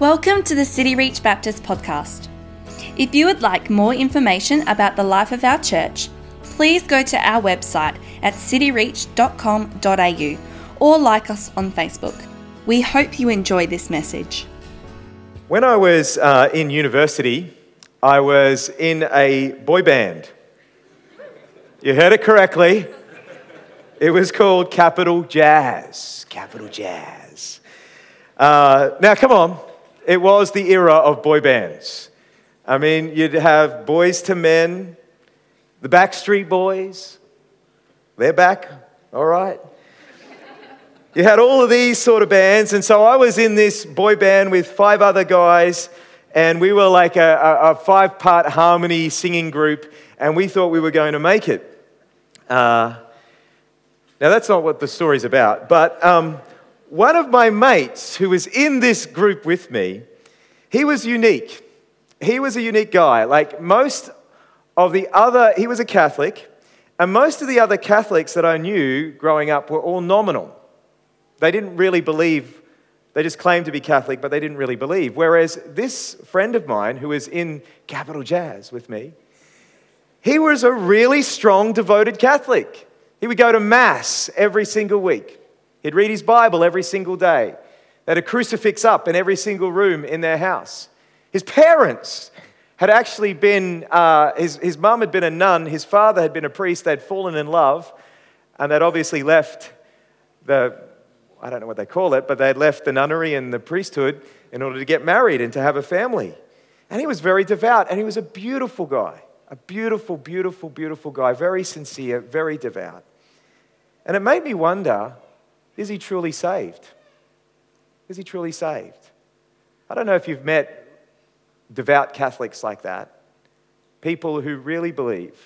[0.00, 2.28] Welcome to the City Reach Baptist podcast.
[2.96, 6.08] If you would like more information about the life of our church,
[6.44, 10.38] please go to our website at cityreach.com.au
[10.78, 12.14] or like us on Facebook.
[12.64, 14.46] We hope you enjoy this message.
[15.48, 17.52] When I was uh, in university,
[18.00, 20.30] I was in a boy band.
[21.82, 22.86] You heard it correctly.
[24.00, 26.24] It was called Capital Jazz.
[26.28, 27.58] Capital Jazz.
[28.36, 29.67] Uh, now, come on.
[30.08, 32.08] It was the era of boy bands.
[32.66, 34.96] I mean, you'd have Boyz II Men,
[35.82, 37.18] the Backstreet Boys.
[38.16, 38.70] They're back,
[39.12, 39.60] all right.
[41.14, 44.16] You had all of these sort of bands, and so I was in this boy
[44.16, 45.90] band with five other guys,
[46.34, 50.68] and we were like a, a, a five part harmony singing group, and we thought
[50.68, 51.86] we were going to make it.
[52.48, 52.96] Uh,
[54.22, 56.38] now, that's not what the story's about, but um,
[56.90, 60.02] one of my mates who was in this group with me,
[60.70, 61.64] he was unique.
[62.20, 63.24] He was a unique guy.
[63.24, 64.10] Like most
[64.76, 66.50] of the other, he was a Catholic,
[66.98, 70.54] and most of the other Catholics that I knew growing up were all nominal.
[71.38, 72.60] They didn't really believe,
[73.14, 75.16] they just claimed to be Catholic, but they didn't really believe.
[75.16, 79.12] Whereas this friend of mine who was in Capital Jazz with me,
[80.20, 82.88] he was a really strong, devoted Catholic.
[83.20, 85.37] He would go to Mass every single week.
[85.88, 87.54] He'd read his Bible every single day.
[88.04, 90.90] They had a crucifix up in every single room in their house.
[91.30, 92.30] His parents
[92.76, 96.44] had actually been, uh, his, his mum had been a nun, his father had been
[96.44, 97.90] a priest, they'd fallen in love,
[98.58, 99.72] and they'd obviously left
[100.44, 100.78] the,
[101.40, 104.20] I don't know what they call it, but they'd left the nunnery and the priesthood
[104.52, 106.34] in order to get married and to have a family.
[106.90, 109.22] And he was very devout, and he was a beautiful guy.
[109.50, 113.04] A beautiful, beautiful, beautiful guy, very sincere, very devout.
[114.04, 115.14] And it made me wonder
[115.78, 116.86] is he truly saved?
[118.08, 119.10] Is he truly saved?
[119.88, 120.84] I don't know if you've met
[121.72, 123.20] devout Catholics like that,
[124.00, 125.38] people who really believe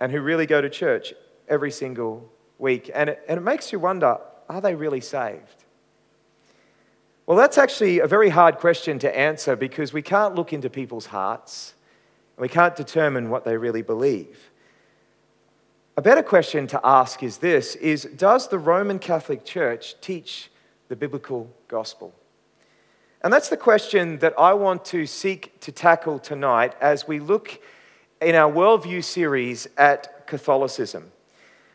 [0.00, 1.12] and who really go to church
[1.48, 2.90] every single week.
[2.94, 4.18] And it, and it makes you wonder
[4.48, 5.64] are they really saved?
[7.26, 11.06] Well, that's actually a very hard question to answer because we can't look into people's
[11.06, 11.74] hearts.
[12.36, 14.50] and We can't determine what they really believe.
[15.94, 20.50] A better question to ask is this is does the Roman Catholic Church teach
[20.88, 22.14] the biblical gospel?
[23.22, 27.60] And that's the question that I want to seek to tackle tonight as we look
[28.22, 31.12] in our worldview series at Catholicism.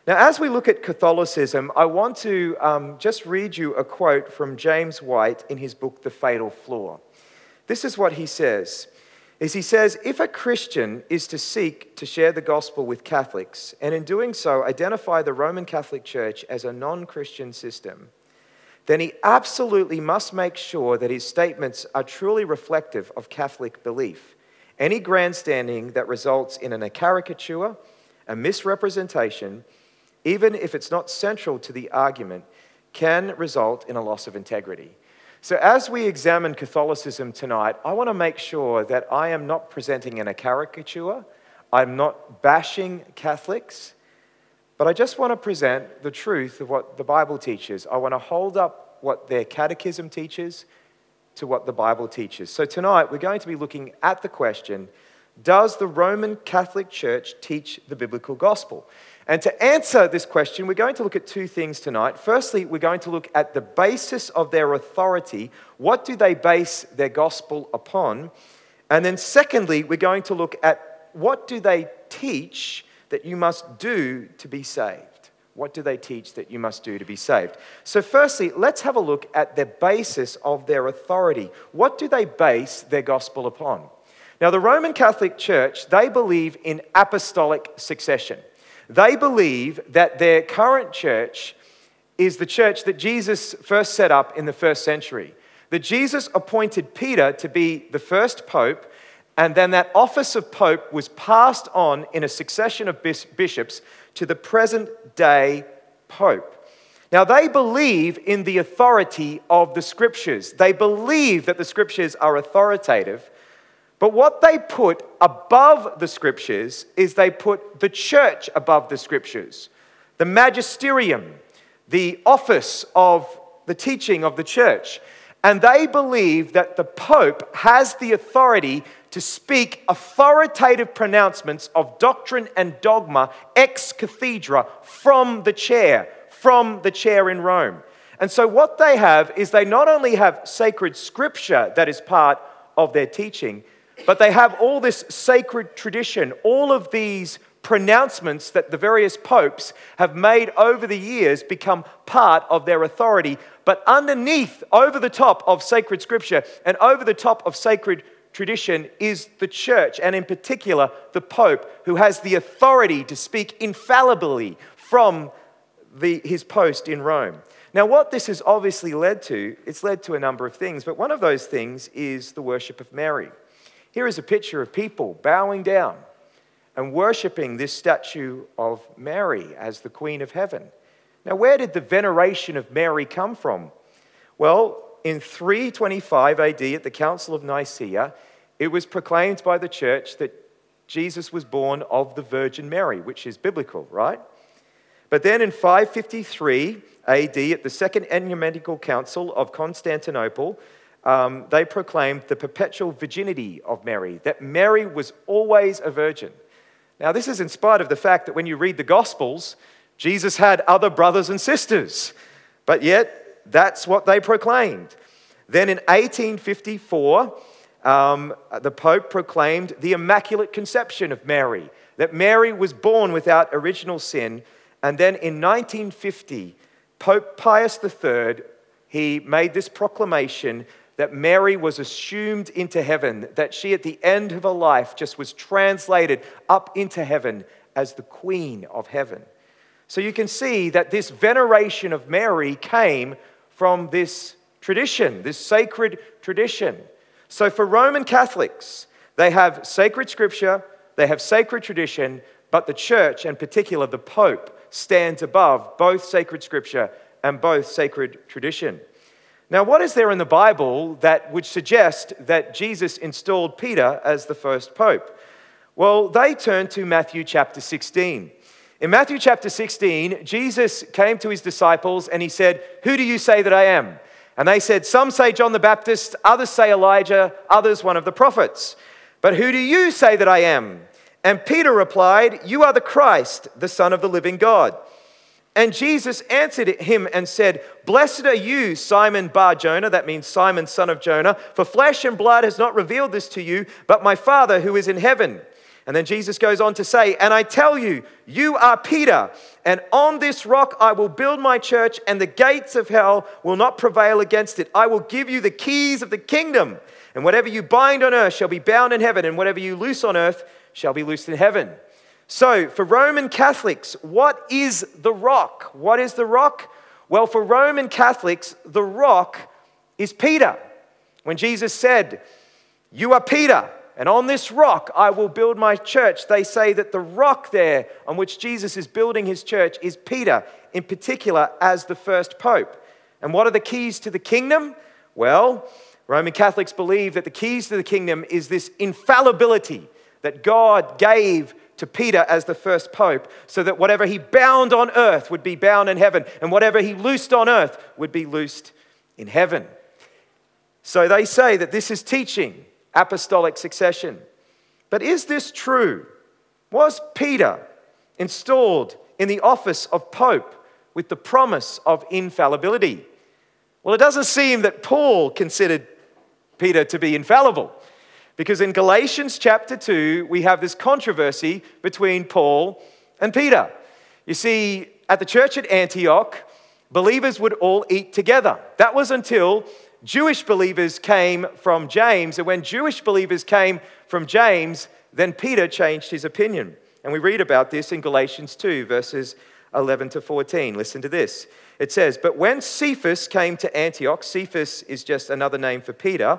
[0.08, 4.32] Now, as we look at Catholicism, I want to um, just read you a quote
[4.32, 6.98] from James White in his book, The Fatal Flaw.
[7.68, 8.88] This is what he says
[9.40, 13.74] is he says if a Christian is to seek to share the gospel with Catholics,
[13.80, 18.08] and in doing so identify the Roman Catholic Church as a non Christian system,
[18.86, 24.34] then he absolutely must make sure that his statements are truly reflective of Catholic belief.
[24.78, 27.76] Any grandstanding that results in a caricature,
[28.26, 29.64] a misrepresentation,
[30.24, 32.44] even if it's not central to the argument,
[32.92, 34.96] can result in a loss of integrity.
[35.40, 39.70] So, as we examine Catholicism tonight, I want to make sure that I am not
[39.70, 41.24] presenting in a caricature,
[41.72, 43.94] I'm not bashing Catholics,
[44.78, 47.86] but I just want to present the truth of what the Bible teaches.
[47.86, 50.64] I want to hold up what their catechism teaches
[51.36, 52.50] to what the Bible teaches.
[52.50, 54.88] So, tonight we're going to be looking at the question
[55.40, 58.90] Does the Roman Catholic Church teach the biblical gospel?
[59.28, 62.18] And to answer this question, we're going to look at two things tonight.
[62.18, 65.50] Firstly, we're going to look at the basis of their authority.
[65.76, 68.30] What do they base their gospel upon?
[68.88, 73.78] And then secondly, we're going to look at what do they teach that you must
[73.78, 75.02] do to be saved?
[75.52, 77.56] What do they teach that you must do to be saved?
[77.84, 81.50] So, firstly, let's have a look at the basis of their authority.
[81.72, 83.88] What do they base their gospel upon?
[84.40, 88.38] Now, the Roman Catholic Church, they believe in apostolic succession.
[88.88, 91.54] They believe that their current church
[92.16, 95.34] is the church that Jesus first set up in the first century.
[95.70, 98.90] That Jesus appointed Peter to be the first pope,
[99.36, 103.82] and then that office of pope was passed on in a succession of bishops
[104.14, 105.64] to the present day
[106.08, 106.54] pope.
[107.12, 110.52] Now, they believe in the authority of the scriptures.
[110.52, 113.30] They believe that the scriptures are authoritative.
[113.98, 119.68] But what they put above the scriptures is they put the church above the scriptures,
[120.18, 121.34] the magisterium,
[121.88, 123.26] the office of
[123.66, 125.00] the teaching of the church.
[125.42, 132.48] And they believe that the Pope has the authority to speak authoritative pronouncements of doctrine
[132.56, 137.82] and dogma ex cathedra from the chair, from the chair in Rome.
[138.20, 142.38] And so, what they have is they not only have sacred scripture that is part
[142.76, 143.62] of their teaching,
[144.06, 149.72] but they have all this sacred tradition, all of these pronouncements that the various popes
[149.96, 153.36] have made over the years become part of their authority.
[153.64, 158.88] But underneath, over the top of sacred scripture and over the top of sacred tradition
[159.00, 164.56] is the church, and in particular, the pope, who has the authority to speak infallibly
[164.76, 165.30] from
[165.94, 167.42] the, his post in Rome.
[167.74, 170.96] Now, what this has obviously led to, it's led to a number of things, but
[170.96, 173.30] one of those things is the worship of Mary.
[173.90, 175.96] Here is a picture of people bowing down
[176.76, 180.68] and worshipping this statue of Mary as the Queen of Heaven.
[181.24, 183.72] Now, where did the veneration of Mary come from?
[184.38, 188.14] Well, in 325 AD at the Council of Nicaea,
[188.58, 190.32] it was proclaimed by the church that
[190.86, 194.20] Jesus was born of the Virgin Mary, which is biblical, right?
[195.10, 200.58] But then in 553 AD, at the Second Ecumenical Council of Constantinople,
[201.04, 206.32] um, they proclaimed the perpetual virginity of Mary, that Mary was always a virgin.
[207.00, 209.56] Now, this is in spite of the fact that when you read the Gospels,
[209.96, 212.12] Jesus had other brothers and sisters,
[212.66, 214.96] but yet that's what they proclaimed.
[215.48, 217.40] Then in 1854,
[217.84, 223.98] um, the Pope proclaimed the Immaculate Conception of Mary, that Mary was born without original
[223.98, 224.42] sin.
[224.82, 226.54] And then in 1950,
[226.98, 228.42] Pope Pius III,
[228.88, 230.66] he made this proclamation
[230.98, 235.16] that Mary was assumed into heaven, that she at the end of her life just
[235.16, 237.44] was translated up into heaven
[237.76, 239.22] as the Queen of heaven.
[239.86, 243.14] So you can see that this veneration of Mary came
[243.48, 246.76] from this tradition, this sacred tradition.
[247.28, 250.64] So for Roman Catholics, they have sacred scripture,
[250.96, 256.42] they have sacred tradition, but the church, and particular the Pope, stands above both sacred
[256.42, 256.90] scripture
[257.22, 258.80] and both sacred tradition.
[259.50, 264.26] Now, what is there in the Bible that would suggest that Jesus installed Peter as
[264.26, 265.18] the first pope?
[265.74, 268.30] Well, they turn to Matthew chapter 16.
[268.80, 273.16] In Matthew chapter 16, Jesus came to his disciples and he said, Who do you
[273.16, 273.98] say that I am?
[274.36, 278.12] And they said, Some say John the Baptist, others say Elijah, others one of the
[278.12, 278.76] prophets.
[279.20, 280.82] But who do you say that I am?
[281.24, 284.76] And Peter replied, You are the Christ, the Son of the living God.
[285.58, 290.68] And Jesus answered him and said, Blessed are you, Simon Bar Jonah, that means Simon,
[290.68, 294.14] son of Jonah, for flesh and blood has not revealed this to you, but my
[294.14, 295.40] Father who is in heaven.
[295.84, 299.32] And then Jesus goes on to say, And I tell you, you are Peter,
[299.64, 303.56] and on this rock I will build my church, and the gates of hell will
[303.56, 304.70] not prevail against it.
[304.76, 306.76] I will give you the keys of the kingdom,
[307.16, 310.04] and whatever you bind on earth shall be bound in heaven, and whatever you loose
[310.04, 311.72] on earth shall be loosed in heaven.
[312.30, 315.70] So, for Roman Catholics, what is the rock?
[315.72, 316.70] What is the rock?
[317.08, 319.38] Well, for Roman Catholics, the rock
[319.96, 320.58] is Peter.
[321.24, 322.20] When Jesus said,
[322.92, 326.92] You are Peter, and on this rock I will build my church, they say that
[326.92, 330.44] the rock there on which Jesus is building his church is Peter,
[330.74, 332.76] in particular, as the first pope.
[333.22, 334.76] And what are the keys to the kingdom?
[335.14, 335.66] Well,
[336.06, 339.88] Roman Catholics believe that the keys to the kingdom is this infallibility
[340.20, 344.90] that God gave to Peter as the first pope, so that whatever he bound on
[344.90, 348.72] earth would be bound in heaven, and whatever he loosed on earth would be loosed
[349.16, 349.66] in heaven.
[350.82, 354.20] So they say that this is teaching apostolic succession.
[354.90, 356.06] But is this true?
[356.70, 357.66] Was Peter
[358.18, 360.54] installed in the office of pope
[360.94, 363.04] with the promise of infallibility?
[363.82, 365.86] Well, it doesn't seem that Paul considered
[366.58, 367.72] Peter to be infallible.
[368.38, 372.80] Because in Galatians chapter 2, we have this controversy between Paul
[373.20, 373.68] and Peter.
[374.26, 376.48] You see, at the church at Antioch,
[376.92, 378.60] believers would all eat together.
[378.76, 379.64] That was until
[380.04, 382.38] Jewish believers came from James.
[382.38, 386.76] And when Jewish believers came from James, then Peter changed his opinion.
[387.02, 389.34] And we read about this in Galatians 2, verses
[389.74, 390.76] 11 to 14.
[390.76, 391.48] Listen to this.
[391.80, 396.38] It says, But when Cephas came to Antioch, Cephas is just another name for Peter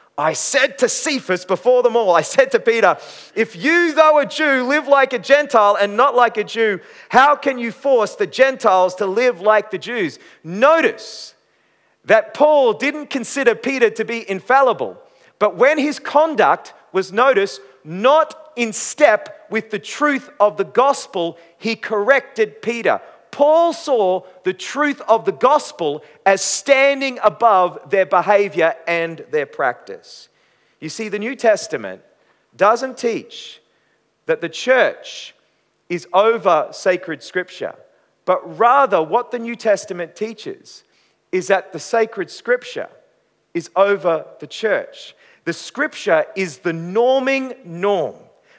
[0.21, 2.97] I said to Cephas before them all, I said to Peter,
[3.35, 7.35] if you, though a Jew, live like a Gentile and not like a Jew, how
[7.35, 10.19] can you force the Gentiles to live like the Jews?
[10.43, 11.33] Notice
[12.05, 15.01] that Paul didn't consider Peter to be infallible,
[15.39, 21.37] but when his conduct was noticed not in step with the truth of the gospel,
[21.57, 23.01] he corrected Peter.
[23.41, 30.29] Paul saw the truth of the gospel as standing above their behavior and their practice.
[30.79, 32.03] You see, the New Testament
[32.55, 33.59] doesn't teach
[34.27, 35.33] that the church
[35.89, 37.73] is over sacred scripture,
[38.25, 40.83] but rather what the New Testament teaches
[41.31, 42.89] is that the sacred scripture
[43.55, 45.15] is over the church.
[45.45, 48.17] The scripture is the norming norm.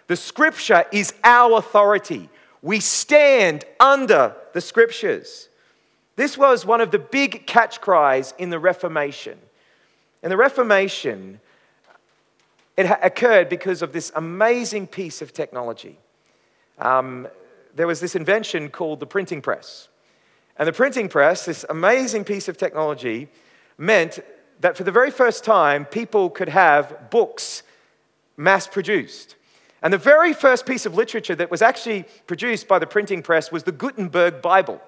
[0.08, 2.28] The scripture is our authority.
[2.62, 5.48] We stand under the scriptures.
[6.16, 9.38] This was one of the big catch cries in the Reformation.
[10.22, 11.40] In the Reformation,
[12.76, 15.98] it occurred because of this amazing piece of technology.
[16.78, 17.28] Um,
[17.74, 19.88] there was this invention called the printing press.
[20.58, 23.28] And the printing press, this amazing piece of technology,
[23.78, 24.20] meant
[24.60, 27.62] that for the very first time, people could have books
[28.36, 29.36] mass produced.
[29.82, 33.50] And the very first piece of literature that was actually produced by the printing press
[33.50, 34.80] was the Gutenberg Bible.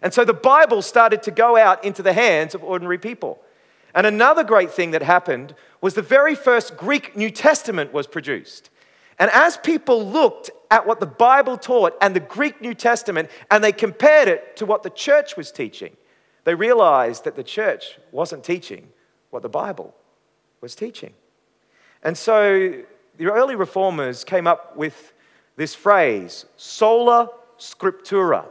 [0.00, 3.40] And so the Bible started to go out into the hands of ordinary people.
[3.94, 8.70] And another great thing that happened was the very first Greek New Testament was produced.
[9.18, 13.62] And as people looked at what the Bible taught and the Greek New Testament, and
[13.62, 15.96] they compared it to what the church was teaching,
[16.44, 18.88] they realized that the church wasn't teaching
[19.30, 19.94] what the Bible
[20.60, 21.12] was teaching.
[22.02, 22.82] And so
[23.18, 25.12] the early reformers came up with
[25.56, 28.46] this phrase, sola scriptura.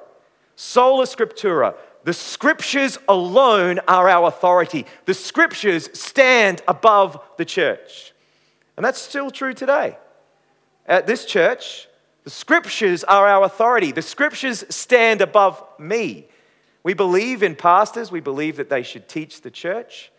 [0.55, 1.75] Sola scriptura.
[2.03, 4.85] The scriptures alone are our authority.
[5.05, 8.13] The scriptures stand above the church.
[8.75, 9.97] And that's still true today.
[10.85, 11.87] At this church,
[12.23, 13.91] the scriptures are our authority.
[13.91, 16.27] The scriptures stand above me.
[16.83, 20.11] We believe in pastors, we believe that they should teach the church,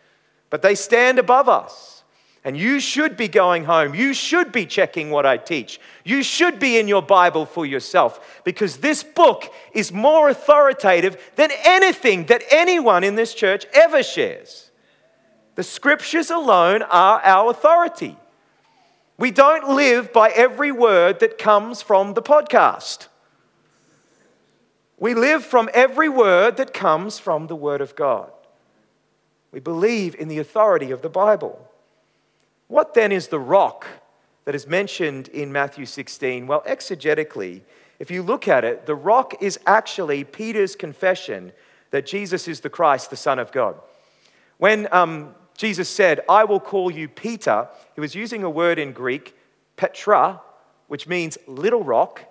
[0.51, 1.98] but they stand above us.
[2.45, 3.95] And you should be going home.
[3.95, 5.81] You should be checking what I teach.
[6.05, 11.51] You should be in your Bible for yourself because this book is more authoritative than
[11.65, 14.71] anything that anyone in this church ever shares.
[15.57, 18.17] The scriptures alone are our authority.
[19.19, 23.09] We don't live by every word that comes from the podcast.
[24.99, 28.31] We live from every word that comes from the Word of God.
[29.53, 31.69] We believe in the authority of the Bible.
[32.69, 33.87] What then is the rock
[34.45, 36.47] that is mentioned in Matthew 16?
[36.47, 37.63] Well, exegetically,
[37.99, 41.53] if you look at it, the rock is actually Peter's confession
[41.91, 43.77] that Jesus is the Christ, the Son of God.
[44.59, 48.93] When um, Jesus said, I will call you Peter, he was using a word in
[48.93, 49.35] Greek,
[49.77, 50.41] Petra,
[50.89, 52.23] which means little rock.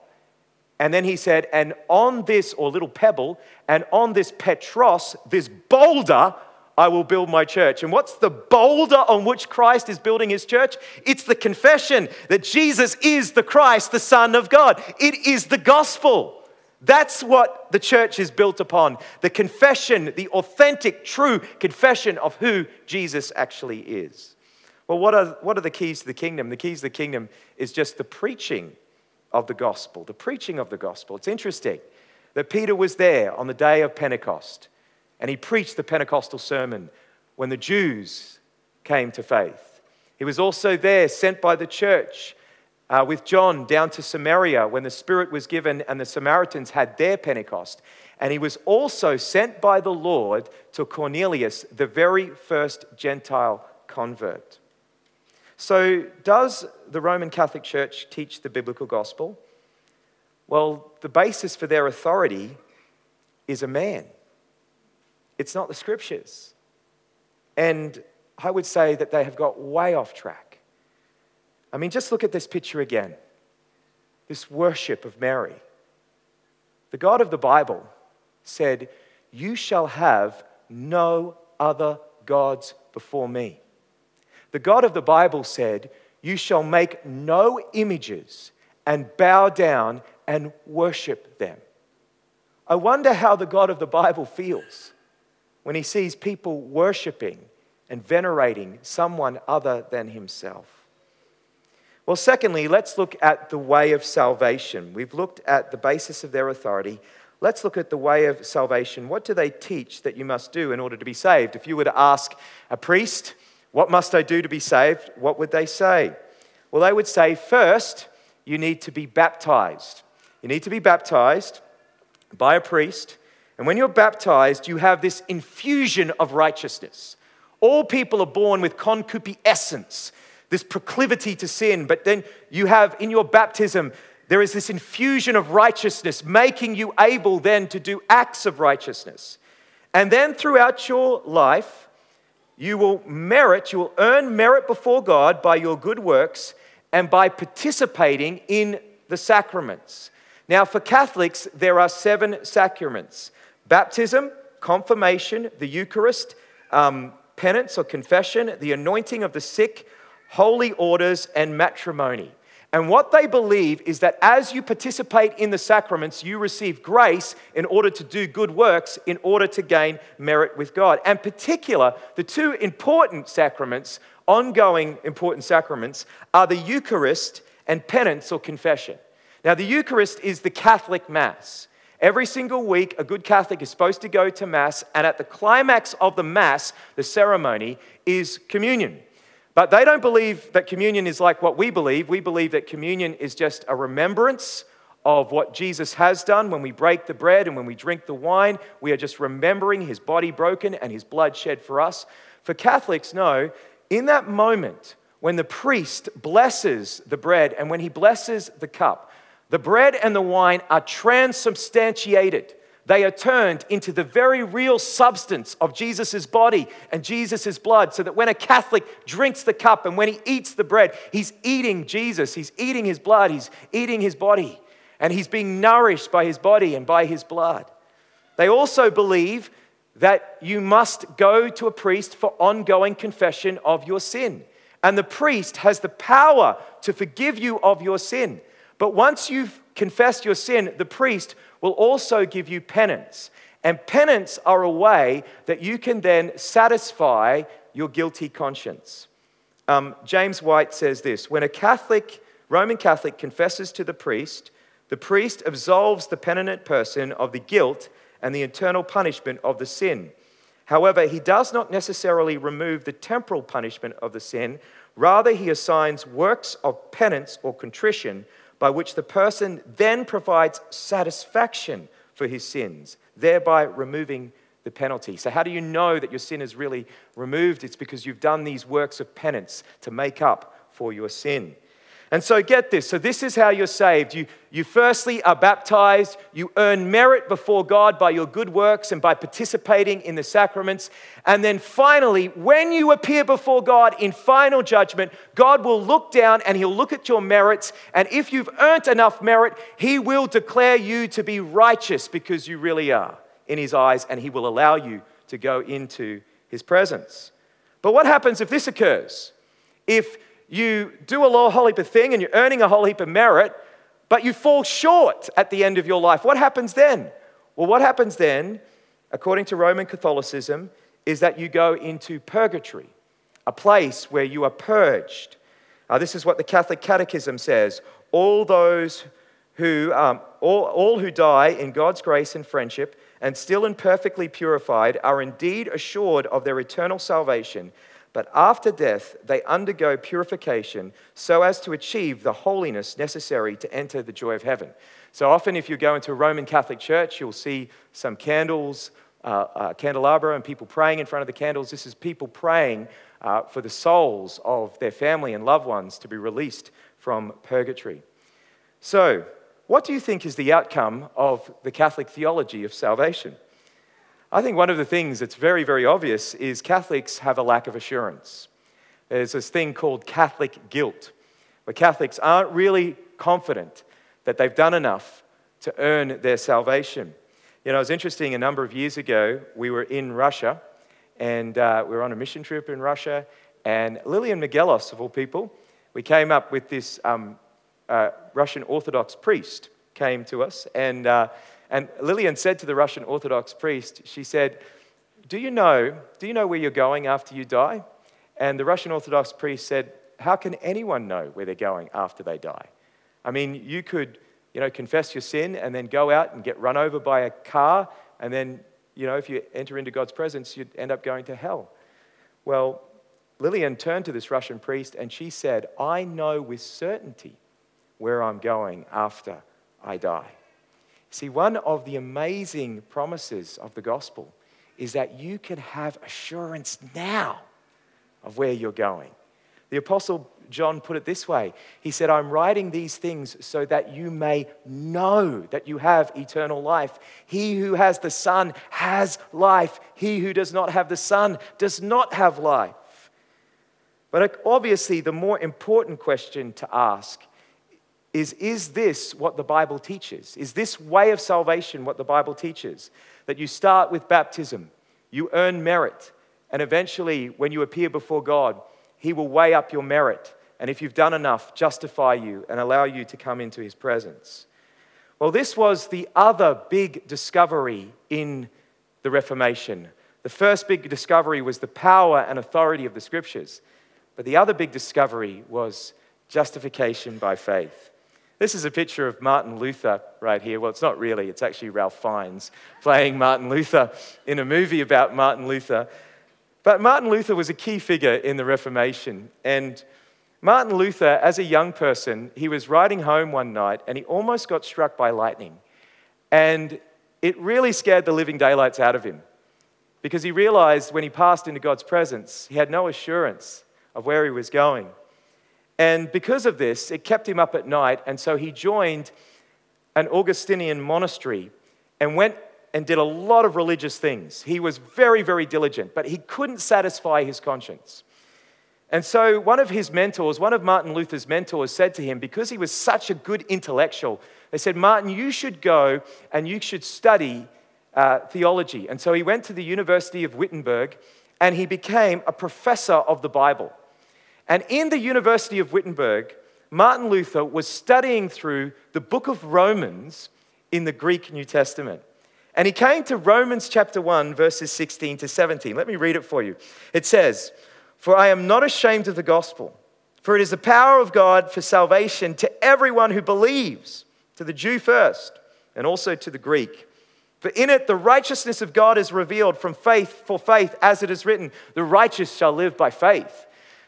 [0.79, 5.49] And then he said, and on this, or little pebble, and on this Petros, this
[5.49, 6.35] boulder,
[6.77, 7.81] I will build my church.
[7.81, 10.75] And what's the boulder on which Christ is building his church?
[11.05, 14.81] It's the confession that Jesus is the Christ, the Son of God.
[14.99, 16.43] It is the gospel.
[16.79, 22.67] That's what the church is built upon the confession, the authentic, true confession of who
[22.85, 24.35] Jesus actually is.
[24.87, 26.49] Well, what are, what are the keys to the kingdom?
[26.49, 28.73] The keys to the kingdom is just the preaching
[29.31, 31.15] of the gospel, the preaching of the gospel.
[31.17, 31.79] It's interesting
[32.35, 34.69] that Peter was there on the day of Pentecost.
[35.19, 36.89] And he preached the Pentecostal sermon
[37.35, 38.39] when the Jews
[38.83, 39.81] came to faith.
[40.17, 42.35] He was also there, sent by the church
[42.89, 46.97] uh, with John down to Samaria when the Spirit was given and the Samaritans had
[46.97, 47.81] their Pentecost.
[48.19, 54.59] And he was also sent by the Lord to Cornelius, the very first Gentile convert.
[55.57, 59.39] So, does the Roman Catholic Church teach the biblical gospel?
[60.47, 62.57] Well, the basis for their authority
[63.47, 64.05] is a man.
[65.37, 66.53] It's not the scriptures.
[67.55, 68.03] And
[68.37, 70.59] I would say that they have got way off track.
[71.71, 73.15] I mean, just look at this picture again
[74.27, 75.55] this worship of Mary.
[76.91, 77.87] The God of the Bible
[78.43, 78.89] said,
[79.31, 83.61] You shall have no other gods before me.
[84.51, 85.89] The God of the Bible said,
[86.21, 88.51] You shall make no images
[88.85, 91.57] and bow down and worship them.
[92.67, 94.91] I wonder how the God of the Bible feels
[95.67, 97.37] when he sees people worshiping
[97.89, 100.85] and venerating someone other than himself.
[102.05, 104.93] Well, secondly, let's look at the way of salvation.
[104.93, 107.01] We've looked at the basis of their authority.
[107.41, 109.09] Let's look at the way of salvation.
[109.09, 111.53] What do they teach that you must do in order to be saved?
[111.53, 112.31] If you were to ask
[112.69, 113.35] a priest,
[113.73, 115.11] What must I do to be saved?
[115.17, 116.13] what would they say?
[116.71, 118.07] Well, they would say, First,
[118.45, 120.03] you need to be baptized.
[120.41, 121.59] You need to be baptized
[122.37, 123.17] by a priest
[123.57, 127.15] And when you're baptized, you have this infusion of righteousness.
[127.59, 130.11] All people are born with concupiscence,
[130.49, 133.91] this proclivity to sin, but then you have in your baptism,
[134.27, 139.39] there is this infusion of righteousness, making you able then to do acts of righteousness.
[139.93, 141.87] And then throughout your life,
[142.57, 146.53] you will merit, you will earn merit before God by your good works
[146.91, 150.11] and by participating in the sacraments.
[150.47, 153.31] Now, for Catholics, there are seven sacraments
[153.67, 156.35] baptism, confirmation, the Eucharist,
[156.71, 159.87] um, penance or confession, the anointing of the sick,
[160.29, 162.31] holy orders, and matrimony.
[162.73, 167.35] And what they believe is that as you participate in the sacraments, you receive grace
[167.55, 170.99] in order to do good works, in order to gain merit with God.
[171.05, 178.39] And particular, the two important sacraments, ongoing important sacraments, are the Eucharist and penance or
[178.39, 178.97] confession.
[179.45, 181.69] Now, the Eucharist is the Catholic Mass.
[181.99, 185.23] Every single week, a good Catholic is supposed to go to Mass, and at the
[185.23, 188.99] climax of the Mass, the ceremony is communion.
[189.55, 192.07] But they don't believe that communion is like what we believe.
[192.07, 194.63] We believe that communion is just a remembrance
[195.03, 198.13] of what Jesus has done when we break the bread and when we drink the
[198.13, 198.59] wine.
[198.81, 202.05] We are just remembering his body broken and his blood shed for us.
[202.43, 203.49] For Catholics, no,
[203.89, 209.06] in that moment when the priest blesses the bread and when he blesses the cup,
[209.49, 212.53] the bread and the wine are transubstantiated.
[212.85, 218.01] They are turned into the very real substance of Jesus' body and Jesus' blood, so
[218.03, 221.85] that when a Catholic drinks the cup and when he eats the bread, he's eating
[221.85, 224.59] Jesus, he's eating his blood, he's eating his body,
[225.01, 227.69] and he's being nourished by his body and by his blood.
[228.37, 229.49] They also believe
[229.97, 234.45] that you must go to a priest for ongoing confession of your sin.
[234.83, 238.39] And the priest has the power to forgive you of your sin.
[238.77, 243.31] But once you've confessed your sin, the priest will also give you penance.
[243.63, 247.43] And penance are a way that you can then satisfy
[247.73, 249.07] your guilty conscience.
[249.67, 254.51] Um, James White says this When a Catholic, Roman Catholic, confesses to the priest,
[254.89, 257.89] the priest absolves the penitent person of the guilt
[258.21, 260.11] and the eternal punishment of the sin.
[260.65, 264.59] However, he does not necessarily remove the temporal punishment of the sin,
[264.95, 268.25] rather, he assigns works of penance or contrition
[268.59, 274.31] by which the person then provides satisfaction for his sins, thereby removing
[274.63, 275.15] the penalty.
[275.15, 277.63] So, how do you know that your sin is really removed?
[277.63, 281.55] It's because you've done these works of penance to make up for your sin.
[282.09, 282.87] And so, get this.
[282.89, 284.13] So, this is how you're saved.
[284.13, 286.17] You, you firstly are baptized.
[286.33, 290.89] You earn merit before God by your good works and by participating in the sacraments.
[291.25, 296.41] And then, finally, when you appear before God in final judgment, God will look down
[296.45, 297.73] and He'll look at your merits.
[297.93, 302.57] And if you've earned enough merit, He will declare you to be righteous because you
[302.57, 303.17] really are
[303.47, 307.33] in His eyes, and He will allow you to go into His presence.
[307.81, 309.33] But what happens if this occurs?
[309.85, 310.17] If
[310.49, 313.53] you do a whole heap of thing and you're earning a whole heap of merit,
[314.09, 316.23] but you fall short at the end of your life.
[316.23, 317.11] What happens then?
[317.55, 318.61] Well, what happens then,
[319.11, 320.69] according to Roman Catholicism,
[321.05, 322.89] is that you go into purgatory,
[323.45, 325.37] a place where you are purged.
[325.89, 327.81] Uh, this is what the Catholic Catechism says.
[328.11, 329.05] All those
[329.55, 334.99] who, um, all, all who die in God's grace and friendship and still imperfectly purified
[335.03, 337.71] are indeed assured of their eternal salvation
[338.17, 344.01] but after death, they undergo purification so as to achieve the holiness necessary to enter
[344.01, 344.71] the joy of heaven.
[345.11, 348.89] So often, if you go into a Roman Catholic church, you'll see some candles,
[349.23, 351.69] uh, uh, candelabra, and people praying in front of the candles.
[351.69, 352.87] This is people praying
[353.21, 358.01] uh, for the souls of their family and loved ones to be released from purgatory.
[358.79, 359.27] So,
[359.67, 363.35] what do you think is the outcome of the Catholic theology of salvation?
[364.29, 367.67] I think one of the things that's very, very obvious is Catholics have a lack
[367.67, 368.49] of assurance.
[369.07, 371.13] There's this thing called Catholic guilt,
[371.63, 373.83] where Catholics aren't really confident
[374.25, 375.23] that they've done enough
[375.61, 377.13] to earn their salvation.
[377.63, 380.61] You know, it was interesting, a number of years ago, we were in Russia,
[381.21, 383.25] and uh, we were on a mission trip in Russia,
[383.63, 385.53] and Lillian Migelos, of all people,
[385.93, 387.39] we came up with this um,
[387.87, 391.29] uh, Russian Orthodox priest, came to us, and uh,
[391.69, 394.59] and Lillian said to the Russian Orthodox priest, she said,
[395.27, 397.83] Do you know, do you know where you're going after you die?
[398.37, 402.37] And the Russian Orthodox priest said, How can anyone know where they're going after they
[402.37, 402.67] die?
[403.25, 404.19] I mean, you could,
[404.53, 407.29] you know, confess your sin and then go out and get run over by a
[407.29, 408.61] car, and then,
[408.95, 411.69] you know, if you enter into God's presence, you'd end up going to hell.
[412.45, 412.81] Well,
[413.39, 417.35] Lillian turned to this Russian priest and she said, I know with certainty
[417.97, 419.43] where I'm going after
[419.83, 420.31] I die.
[421.09, 424.33] See, one of the amazing promises of the gospel
[424.77, 427.41] is that you can have assurance now
[428.23, 429.11] of where you're going.
[429.69, 433.93] The Apostle John put it this way He said, I'm writing these things so that
[433.93, 436.97] you may know that you have eternal life.
[437.25, 439.79] He who has the Son has life.
[439.95, 442.75] He who does not have the Son does not have life.
[444.11, 447.21] But obviously, the more important question to ask
[448.17, 450.35] is Is this what the Bible teaches?
[450.37, 452.91] Is this way of salvation what the Bible teaches?
[453.25, 454.71] That you start with baptism,
[455.11, 456.11] you earn merit,
[456.49, 458.61] and eventually, when you appear before God,
[458.97, 462.83] He will weigh up your merit and if you've done enough, justify you and allow
[462.85, 464.47] you to come into his presence.
[465.19, 468.49] Well, this was the other big discovery in
[469.03, 469.89] the Reformation.
[470.23, 473.61] The first big discovery was the power and authority of the scriptures,
[474.15, 475.93] but the other big discovery was
[476.27, 477.91] justification by faith.
[478.39, 480.59] This is a picture of Martin Luther right here.
[480.59, 483.91] Well, it's not really, it's actually Ralph Fiennes playing Martin Luther
[484.27, 485.87] in a movie about Martin Luther.
[486.63, 489.83] But Martin Luther was a key figure in the Reformation, and
[490.41, 494.47] Martin Luther, as a young person, he was riding home one night and he almost
[494.47, 495.57] got struck by lightning.
[496.31, 496.79] And
[497.21, 499.23] it really scared the living daylights out of him
[500.03, 503.63] because he realized when he passed into God's presence, he had no assurance
[503.95, 504.87] of where he was going.
[505.77, 508.01] And because of this, it kept him up at night.
[508.07, 509.11] And so he joined
[509.95, 511.51] an Augustinian monastery
[511.99, 512.35] and went
[512.73, 514.43] and did a lot of religious things.
[514.43, 518.03] He was very, very diligent, but he couldn't satisfy his conscience.
[518.89, 522.49] And so, one of his mentors, one of Martin Luther's mentors, said to him, because
[522.49, 526.85] he was such a good intellectual, they said, Martin, you should go and you should
[526.85, 527.47] study
[527.93, 528.87] uh, theology.
[528.87, 530.97] And so, he went to the University of Wittenberg
[531.41, 533.73] and he became a professor of the Bible.
[534.47, 536.33] And in the University of Wittenberg,
[536.69, 540.29] Martin Luther was studying through the book of Romans
[540.71, 542.01] in the Greek New Testament.
[542.53, 545.75] And he came to Romans chapter 1, verses 16 to 17.
[545.75, 546.55] Let me read it for you.
[546.91, 547.51] It says,
[547.97, 549.79] for I am not ashamed of the gospel,
[550.21, 554.05] for it is the power of God for salvation to everyone who believes,
[554.35, 555.39] to the Jew first,
[555.75, 556.87] and also to the Greek.
[557.39, 561.11] For in it the righteousness of God is revealed from faith for faith, as it
[561.11, 563.46] is written, the righteous shall live by faith.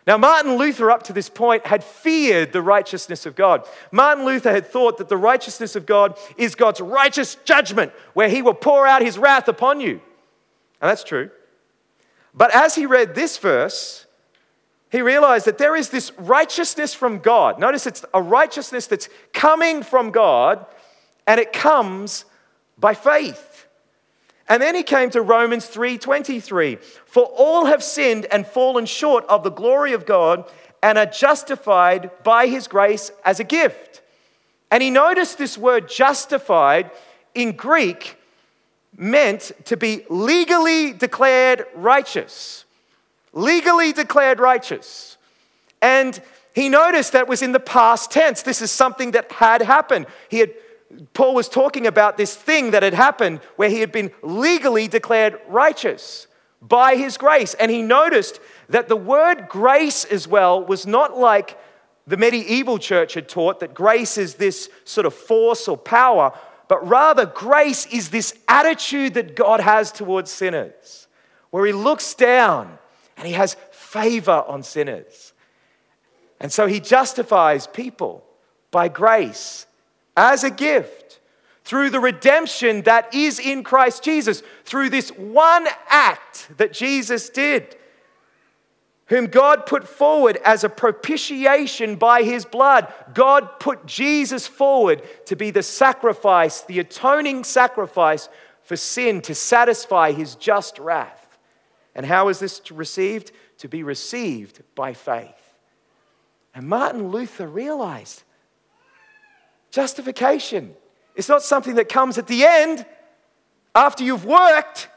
[0.10, 3.67] Now, Martin Luther, up to this point, had feared the righteousness of God.
[3.91, 8.41] Martin Luther had thought that the righteousness of God is God's righteous judgment, where he
[8.41, 10.02] will pour out his wrath upon you.
[10.82, 11.30] And that's true.
[12.34, 14.08] But as he read this verse,
[14.91, 17.60] he realized that there is this righteousness from God.
[17.60, 20.65] Notice it's a righteousness that's coming from God,
[21.28, 22.26] and it comes
[22.80, 23.67] by faith.
[24.50, 26.80] And then he came to Romans 3:23.
[27.06, 32.10] For all have sinned and fallen short of the glory of God and are justified
[32.24, 34.02] by his grace as a gift.
[34.72, 36.90] And he noticed this word justified
[37.36, 38.18] in Greek
[38.98, 42.66] meant to be legally declared righteous.
[43.34, 45.18] Legally declared righteous.
[45.82, 46.20] And
[46.56, 48.42] he noticed that was in the past tense.
[48.42, 50.08] This is something that had happened.
[50.30, 50.54] He had
[51.13, 55.39] Paul was talking about this thing that had happened where he had been legally declared
[55.47, 56.28] righteous
[56.62, 57.54] by his grace.
[57.54, 61.58] And he noticed that the word grace as well was not like
[62.08, 66.34] the medieval church had taught that grace is this sort of force or power,
[66.67, 71.08] but rather grace is this attitude that God has towards sinners,
[71.52, 72.80] where He looks down
[73.15, 75.34] and He has favor on sinners.
[76.39, 78.23] And so He justifies people
[78.71, 79.67] by grace
[80.19, 81.19] as a gift
[81.63, 87.77] through the redemption that is in Christ Jesus, through this one act that Jesus did
[89.05, 92.93] whom God put forward as a propitiation by his blood.
[93.13, 98.29] God put Jesus forward to be the sacrifice, the atoning sacrifice
[98.62, 101.39] for sin to satisfy his just wrath.
[101.95, 103.32] And how is this received?
[103.60, 105.55] To be received by faith.
[106.53, 108.23] And Martin Luther realized
[109.71, 110.75] justification
[111.15, 112.86] is not something that comes at the end
[113.75, 114.89] after you've worked.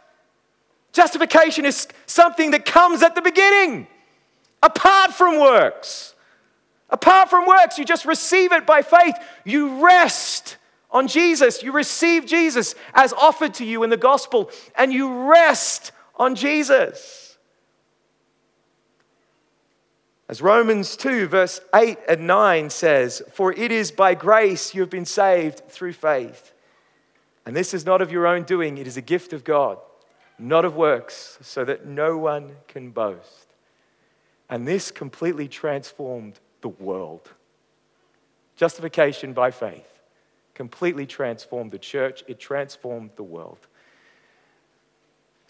[0.93, 3.87] Justification is something that comes at the beginning
[4.63, 6.15] apart from works.
[6.91, 9.17] Apart from works, you just receive it by faith.
[9.45, 10.59] You rest
[10.91, 11.63] on Jesus.
[11.63, 17.22] You receive Jesus as offered to you in the gospel, and you rest on Jesus.
[20.33, 24.89] As Romans 2, verse 8 and 9 says, For it is by grace you have
[24.89, 26.55] been saved through faith.
[27.45, 29.77] And this is not of your own doing, it is a gift of God,
[30.39, 33.49] not of works, so that no one can boast.
[34.49, 37.29] And this completely transformed the world.
[38.57, 40.01] Justification by faith
[40.55, 43.59] completely transformed the church, it transformed the world.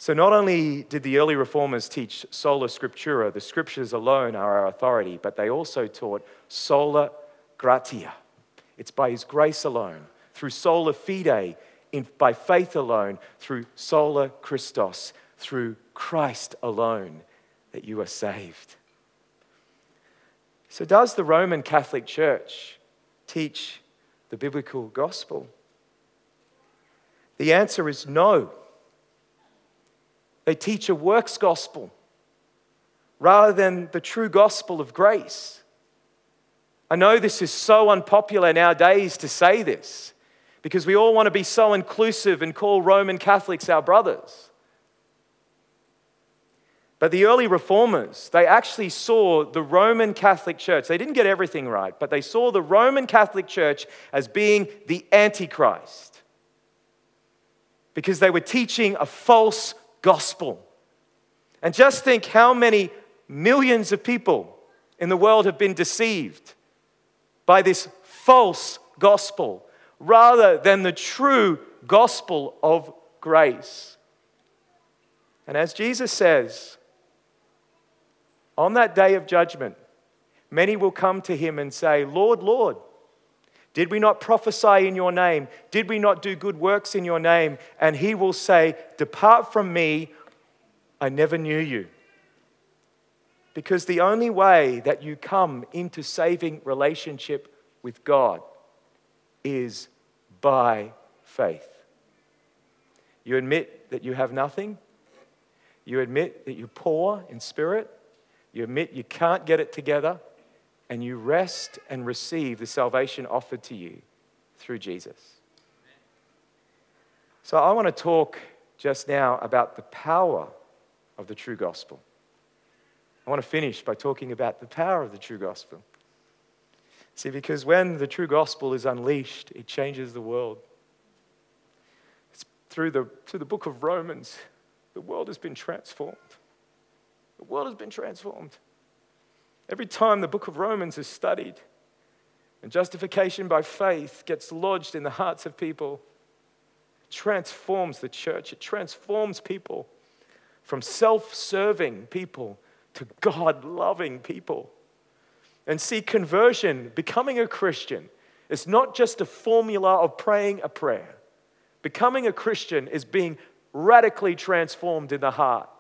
[0.03, 4.67] So, not only did the early reformers teach sola scriptura, the scriptures alone are our
[4.67, 7.12] authority, but they also taught sola
[7.57, 8.12] gratia.
[8.77, 11.57] It's by his grace alone, through sola fide,
[11.93, 17.21] in, by faith alone, through sola Christos, through Christ alone,
[17.71, 18.75] that you are saved.
[20.69, 22.81] So, does the Roman Catholic Church
[23.29, 23.81] teach
[24.31, 25.47] the biblical gospel?
[27.38, 28.51] The answer is no.
[30.44, 31.92] They teach a works gospel
[33.18, 35.62] rather than the true gospel of grace.
[36.90, 40.12] I know this is so unpopular nowadays to say this
[40.61, 44.50] because we all want to be so inclusive and call Roman Catholics our brothers.
[46.98, 51.68] But the early reformers, they actually saw the Roman Catholic Church, they didn't get everything
[51.68, 56.22] right, but they saw the Roman Catholic Church as being the Antichrist
[57.94, 60.65] because they were teaching a false gospel.
[61.62, 62.91] And just think how many
[63.29, 64.59] millions of people
[64.99, 66.55] in the world have been deceived
[67.47, 69.67] by this false gospel
[69.99, 73.97] rather than the true gospel of grace.
[75.47, 76.77] And as Jesus says,
[78.57, 79.77] on that day of judgment,
[80.51, 82.77] many will come to him and say, Lord, Lord,
[83.74, 85.48] did we not prophesy in your name?
[85.70, 87.58] Did we not do good works in your name?
[87.80, 90.12] And he will say, Depart from me,
[91.00, 91.88] I never knew you.
[93.54, 98.40] Because the only way that you come into saving relationship with God
[99.44, 99.88] is
[100.40, 100.92] by
[101.24, 101.68] faith.
[103.24, 104.78] You admit that you have nothing.
[105.85, 107.90] You admit that you're poor in spirit.
[108.52, 110.20] You admit you can't get it together.
[110.92, 114.02] And you rest and receive the salvation offered to you
[114.59, 115.37] through Jesus.
[117.42, 118.38] So I want to talk
[118.76, 120.48] just now about the power
[121.16, 121.98] of the true gospel.
[123.26, 125.83] I want to finish by talking about the power of the true gospel.
[127.14, 130.59] See, because when the true gospel is unleashed, it changes the world.
[132.35, 134.37] It's through the, through the book of Romans,
[134.92, 136.18] the world has been transformed.
[137.38, 138.59] The world has been transformed.
[139.72, 141.54] Every time the book of Romans is studied
[142.62, 146.02] and justification by faith gets lodged in the hearts of people,
[147.11, 149.88] transforms the church, it transforms people
[150.62, 152.58] from self serving people
[152.92, 154.70] to God loving people.
[155.66, 158.11] And see, conversion, becoming a Christian,
[158.50, 161.16] is not just a formula of praying a prayer.
[161.80, 163.38] Becoming a Christian is being
[163.72, 165.70] radically transformed in the heart.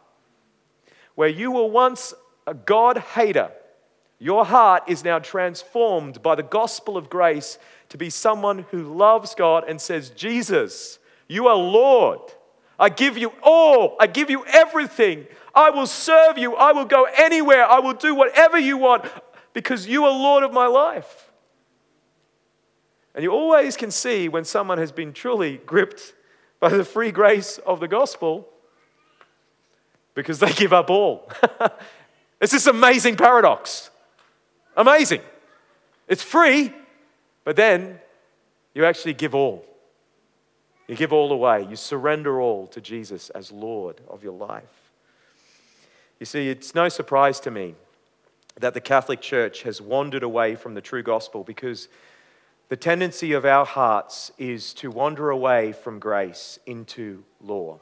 [1.14, 2.14] Where you were once
[2.46, 3.50] a God hater,
[4.22, 7.58] your heart is now transformed by the gospel of grace
[7.88, 12.20] to be someone who loves God and says, Jesus, you are Lord.
[12.78, 13.96] I give you all.
[13.98, 15.26] I give you everything.
[15.52, 16.54] I will serve you.
[16.54, 17.64] I will go anywhere.
[17.66, 19.06] I will do whatever you want
[19.54, 21.32] because you are Lord of my life.
[23.16, 26.14] And you always can see when someone has been truly gripped
[26.60, 28.48] by the free grace of the gospel
[30.14, 31.28] because they give up all.
[32.40, 33.88] it's this amazing paradox.
[34.76, 35.20] Amazing.
[36.08, 36.72] It's free,
[37.44, 38.00] but then
[38.74, 39.64] you actually give all.
[40.88, 41.66] You give all away.
[41.68, 44.92] You surrender all to Jesus as Lord of your life.
[46.20, 47.74] You see, it's no surprise to me
[48.60, 51.88] that the Catholic Church has wandered away from the true gospel because
[52.68, 57.80] the tendency of our hearts is to wander away from grace into law.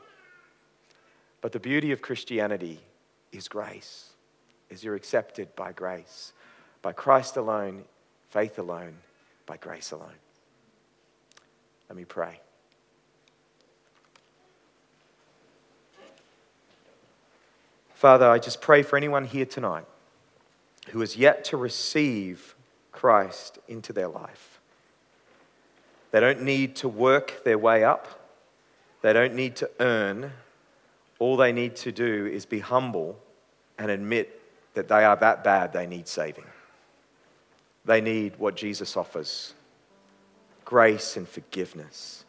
[1.41, 2.81] But the beauty of Christianity
[3.33, 4.11] is grace,
[4.69, 6.33] is you're accepted by grace,
[6.83, 7.85] by Christ alone,
[8.31, 8.97] faith alone,
[9.47, 10.09] by grace alone.
[11.89, 12.41] Let me pray.
[17.95, 19.85] Father, I just pray for anyone here tonight
[20.91, 22.55] who has yet to receive
[22.93, 24.61] Christ into their life.
[26.11, 28.21] They don't need to work their way up,
[29.03, 30.33] they don't need to earn.
[31.19, 33.19] All they need to do is be humble
[33.79, 34.41] and admit
[34.73, 36.47] that they are that bad they need saving.
[37.85, 39.55] They need what Jesus offers
[40.65, 42.25] grace and forgiveness.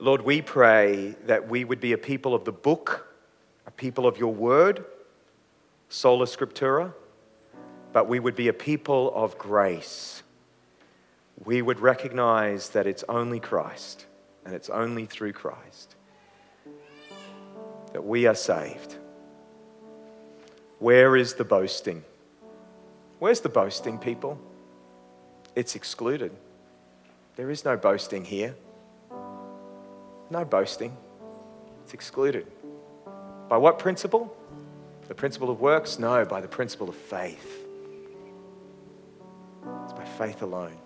[0.00, 3.06] Lord, we pray that we would be a people of the book,
[3.66, 4.84] a people of your word,
[5.88, 6.92] sola scriptura,
[7.92, 10.24] but we would be a people of grace.
[11.44, 14.06] We would recognize that it's only Christ
[14.44, 15.94] and it's only through Christ
[17.92, 18.96] that we are saved.
[20.78, 22.04] Where is the boasting?
[23.20, 24.40] Where's the boasting, people?
[25.54, 26.32] It's excluded.
[27.36, 28.56] There is no boasting here.
[30.30, 30.96] No boasting.
[31.84, 32.46] It's excluded.
[33.48, 34.34] By what principle?
[35.06, 35.98] The principle of works?
[35.98, 37.66] No, by the principle of faith.
[39.84, 40.78] It's by faith alone.